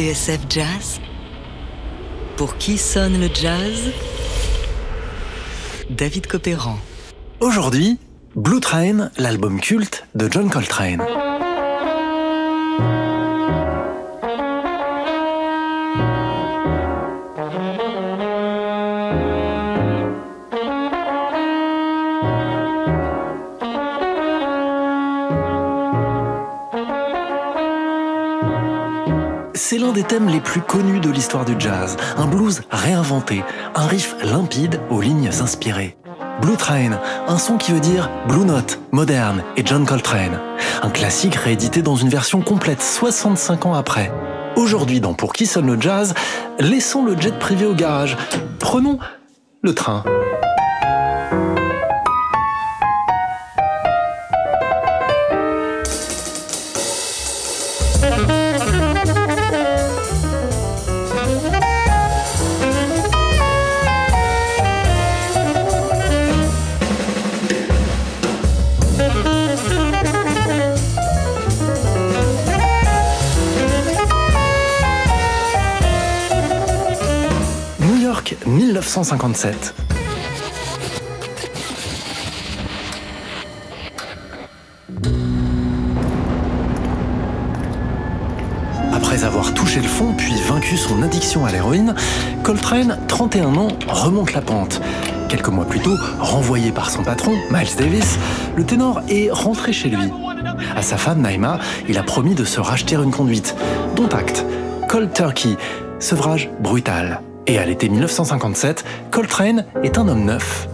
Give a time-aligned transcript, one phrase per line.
[0.00, 0.98] TSF Jazz?
[2.38, 3.92] Pour qui sonne le jazz?
[5.90, 6.78] David Copéran.
[7.40, 7.98] Aujourd'hui,
[8.34, 11.02] Blue Train, l'album culte de John Coltrane.
[29.92, 33.42] Des thèmes les plus connus de l'histoire du jazz, un blues réinventé,
[33.74, 35.96] un riff limpide aux lignes inspirées.
[36.40, 40.38] Blue Train, un son qui veut dire Blue Note, moderne et John Coltrane.
[40.82, 44.12] Un classique réédité dans une version complète 65 ans après.
[44.56, 46.14] Aujourd'hui dans Pour qui sonne le jazz,
[46.58, 48.16] laissons le jet privé au garage.
[48.58, 48.98] Prenons
[49.62, 50.04] le train.
[78.80, 79.74] 1957.
[88.92, 91.94] Après avoir touché le fond puis vaincu son addiction à l'héroïne,
[92.42, 94.80] Coltrane, 31 ans, remonte la pente.
[95.28, 98.18] Quelques mois plus tôt, renvoyé par son patron, Miles Davis,
[98.56, 100.10] le ténor est rentré chez lui.
[100.74, 103.54] À sa femme, Naima, il a promis de se racheter une conduite.
[103.94, 104.44] Dont acte.
[104.88, 105.56] Cold Turkey,
[105.98, 107.20] sevrage brutal.
[107.50, 110.68] Et à l'été 1957, Coltrane est un homme neuf.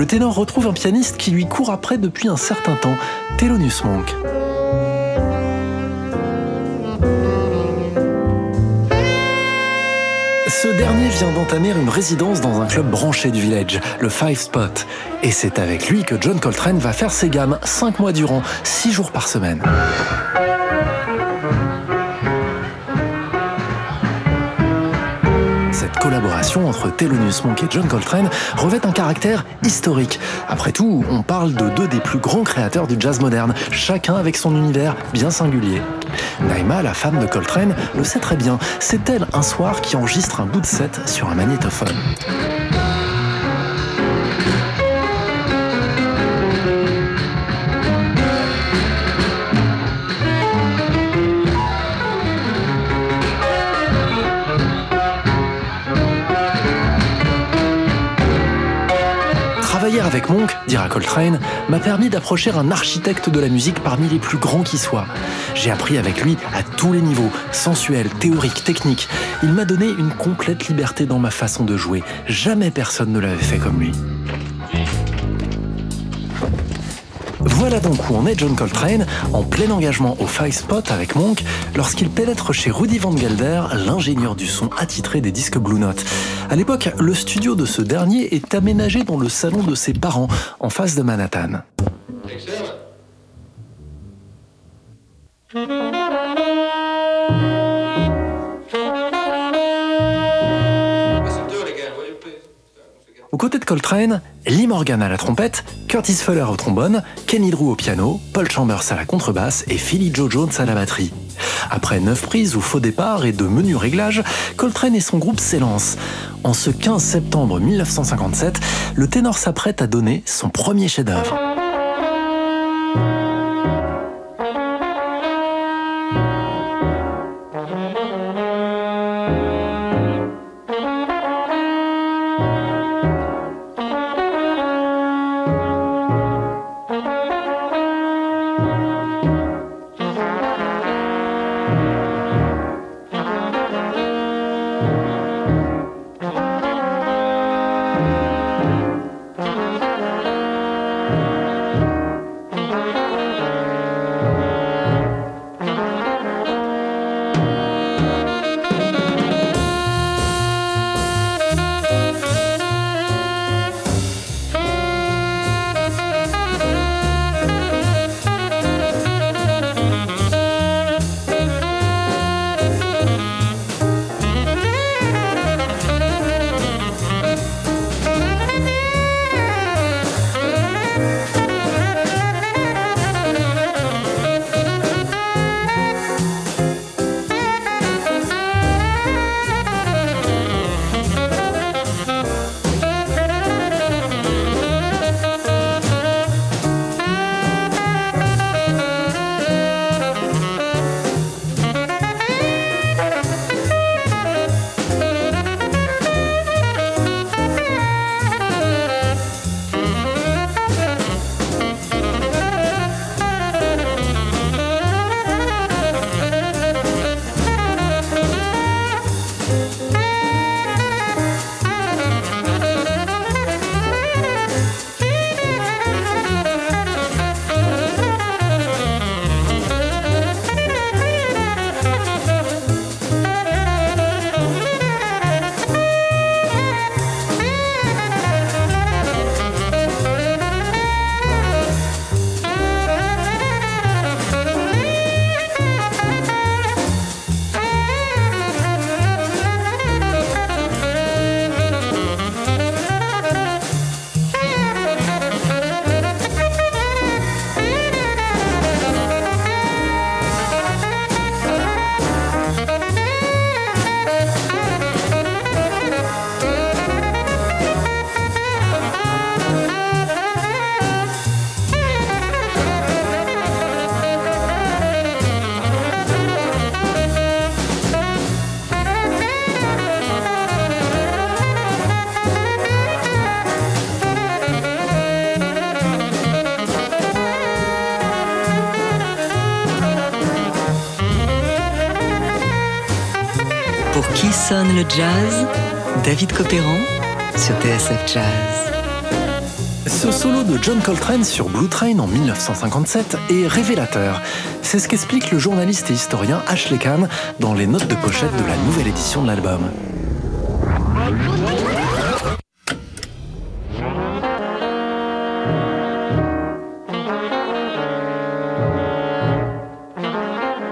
[0.00, 2.96] Le ténor retrouve un pianiste qui lui court après depuis un certain temps,
[3.36, 4.14] Thelonious Monk.
[10.48, 14.86] Ce dernier vient d'entamer une résidence dans un club branché du village, le Five Spot.
[15.22, 18.92] Et c'est avec lui que John Coltrane va faire ses gammes 5 mois durant, 6
[18.92, 19.60] jours par semaine.
[26.58, 30.18] Entre Thelonious Monk et John Coltrane revêt un caractère historique.
[30.48, 34.36] Après tout, on parle de deux des plus grands créateurs du jazz moderne, chacun avec
[34.36, 35.80] son univers bien singulier.
[36.40, 38.58] Naima, la femme de Coltrane, le sait très bien.
[38.80, 41.94] C'est elle un soir qui enregistre un bout de set sur un magnétophone.
[60.10, 61.38] Avec Monk, dira Coltrane,
[61.68, 65.06] m'a permis d'approcher un architecte de la musique parmi les plus grands qui soient.
[65.54, 69.08] J'ai appris avec lui à tous les niveaux, sensuel, théorique, technique.
[69.44, 72.02] Il m'a donné une complète liberté dans ma façon de jouer.
[72.26, 73.92] Jamais personne ne l'avait fait comme lui.
[77.60, 79.04] Voilà donc où en est John Coltrane,
[79.34, 81.44] en plein engagement au Five Spot avec Monk,
[81.76, 86.02] lorsqu'il pénètre chez Rudy Van Gelder, l'ingénieur du son attitré des disques Blue Note.
[86.48, 90.28] À l'époque, le studio de ce dernier est aménagé dans le salon de ses parents,
[90.58, 91.60] en face de Manhattan.
[103.70, 108.50] Coltrane, Lee Morgan à la trompette, Curtis Fuller au trombone, Kenny Drew au piano, Paul
[108.50, 111.12] Chambers à la contrebasse et Philly Joe Jones à la batterie.
[111.70, 114.24] Après neuf prises ou faux départ et de menus réglages,
[114.56, 115.98] Coltrane et son groupe s'élancent.
[116.42, 118.58] En ce 15 septembre 1957,
[118.96, 121.49] le ténor s'apprête à donner son premier chef-d'œuvre.
[294.96, 295.46] Jazz
[296.04, 296.78] David Copéran
[297.36, 298.72] sur TSF Jazz.
[299.86, 304.20] Ce solo de John Coltrane sur Blue Train en 1957 est révélateur.
[304.62, 307.08] C'est ce qu'explique le journaliste et historien Ashley Kahn
[307.38, 309.70] dans les notes de pochette de la nouvelle édition de l'album.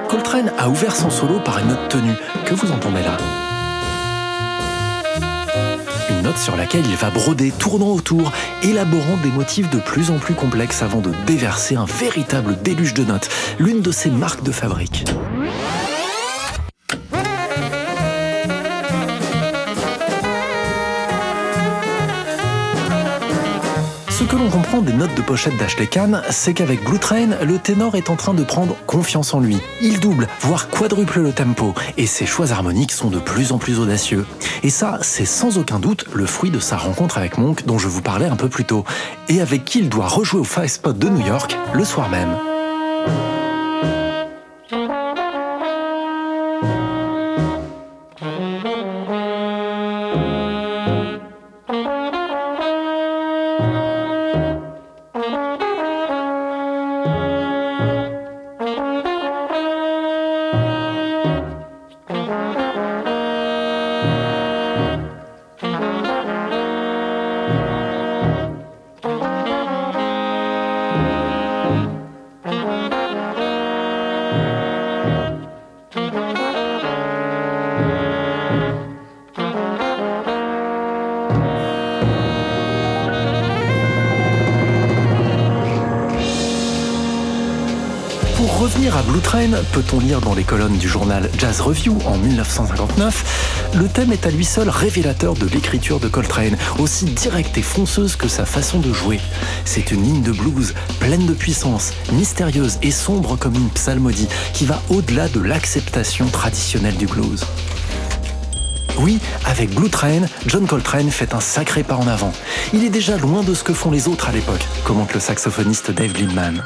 [0.09, 3.17] Coltrane a ouvert son solo par une note tenue que vous entendez là?
[6.19, 8.33] Une note sur laquelle il va broder, tournant autour,
[8.65, 13.05] élaborant des motifs de plus en plus complexes avant de déverser un véritable déluge de
[13.05, 13.29] notes,
[13.61, 15.05] l'une de ses marques de fabrique.
[24.39, 28.09] L'on comprend des notes de pochette d'Ashley Kahn, c'est qu'avec Blue Train, le ténor est
[28.09, 29.59] en train de prendre confiance en lui.
[29.81, 33.81] Il double, voire quadruple le tempo, et ses choix harmoniques sont de plus en plus
[33.81, 34.27] audacieux.
[34.63, 37.89] Et ça, c'est sans aucun doute le fruit de sa rencontre avec Monk dont je
[37.89, 38.85] vous parlais un peu plus tôt,
[39.29, 42.58] et avec qui il doit rejouer au Five Spot de New York le soir même.
[89.73, 94.31] Peut-on lire dans les colonnes du journal Jazz Review en 1959, le thème est à
[94.31, 98.93] lui seul révélateur de l'écriture de Coltrane, aussi directe et fonceuse que sa façon de
[98.93, 99.21] jouer.
[99.65, 104.67] C'est une ligne de blues pleine de puissance, mystérieuse et sombre comme une psalmodie, qui
[104.67, 107.45] va au-delà de l'acceptation traditionnelle du blues.
[108.99, 112.33] Oui, avec Blue Train, John Coltrane fait un sacré pas en avant.
[112.73, 115.93] Il est déjà loin de ce que font les autres à l'époque, commente le saxophoniste
[115.93, 116.65] Dave Lindman.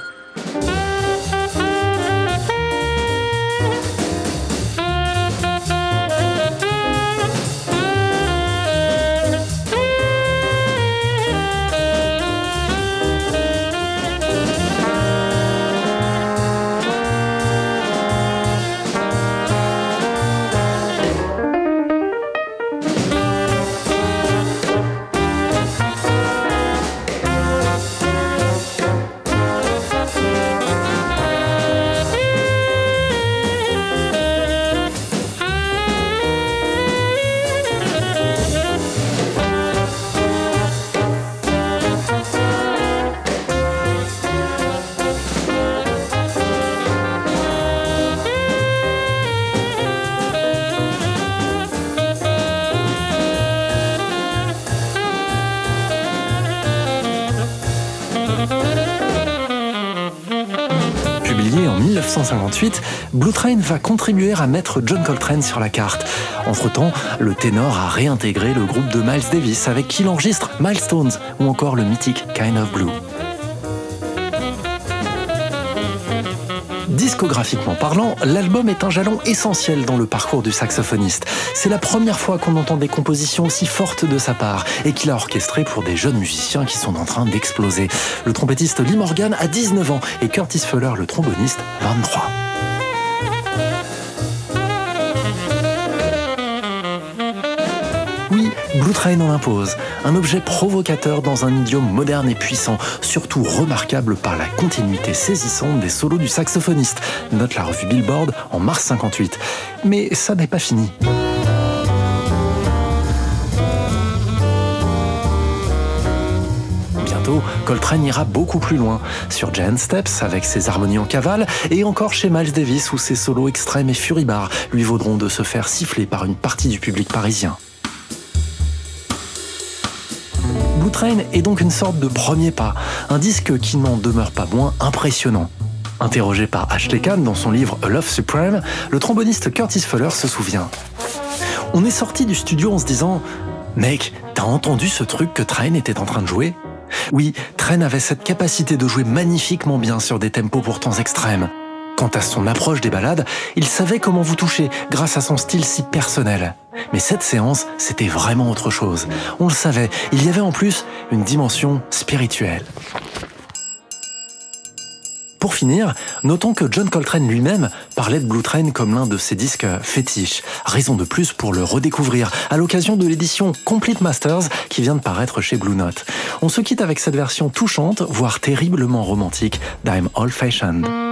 [62.63, 66.07] 1958, Blue Train va contribuer à mettre John Coltrane sur la carte.
[66.47, 71.13] Entre-temps, le ténor a réintégré le groupe de Miles Davis avec qui il enregistre Milestones
[71.41, 72.91] ou encore le mythique Kind of Blue.
[76.89, 81.25] Discographiquement parlant, l'album est un jalon essentiel dans le parcours du saxophoniste.
[81.55, 85.11] C'est la première fois qu'on entend des compositions aussi fortes de sa part et qu'il
[85.11, 87.89] a orchestré pour des jeunes musiciens qui sont en train d'exploser.
[88.25, 92.52] Le trompettiste Lee Morgan a 19 ans et Curtis Fuller, le tromboniste, 23.
[99.03, 104.39] Train en impose, un objet provocateur dans un idiome moderne et puissant, surtout remarquable par
[104.39, 107.01] la continuité saisissante des solos du saxophoniste,
[107.33, 109.41] note la revue Billboard en mars 58.
[109.85, 110.89] Mais ça n'est pas fini.
[117.05, 121.83] Bientôt, Coltrane ira beaucoup plus loin, sur Giant Steps avec ses harmonies en cavale, et
[121.83, 125.67] encore chez Miles Davis où ses solos extrêmes et furibars lui vaudront de se faire
[125.67, 127.57] siffler par une partie du public parisien.
[130.93, 132.75] Train est donc une sorte de premier pas,
[133.09, 135.51] un disque qui n'en demeure pas moins impressionnant.
[136.01, 140.29] Interrogé par Ashley Kahn dans son livre A Love Supreme, le tromboniste Curtis Fuller se
[140.29, 140.69] souvient.
[141.73, 143.23] On est sorti du studio en se disant
[143.75, 146.55] Mec, t'as entendu ce truc que Train était en train de jouer?
[147.11, 151.49] Oui, Train avait cette capacité de jouer magnifiquement bien sur des tempos pourtant extrêmes.
[151.97, 153.25] Quant à son approche des balades,
[153.57, 156.55] il savait comment vous toucher grâce à son style si personnel.
[156.93, 159.07] Mais cette séance, c'était vraiment autre chose.
[159.41, 162.65] On le savait, il y avait en plus une dimension spirituelle.
[165.43, 169.35] Pour finir, notons que John Coltrane lui-même parlait de Blue Train comme l'un de ses
[169.35, 170.43] disques fétiches.
[170.65, 175.01] Raison de plus pour le redécouvrir à l'occasion de l'édition Complete Masters qui vient de
[175.01, 176.05] paraître chez Blue Note.
[176.43, 181.12] On se quitte avec cette version touchante, voire terriblement romantique d'I'm Old Fashioned.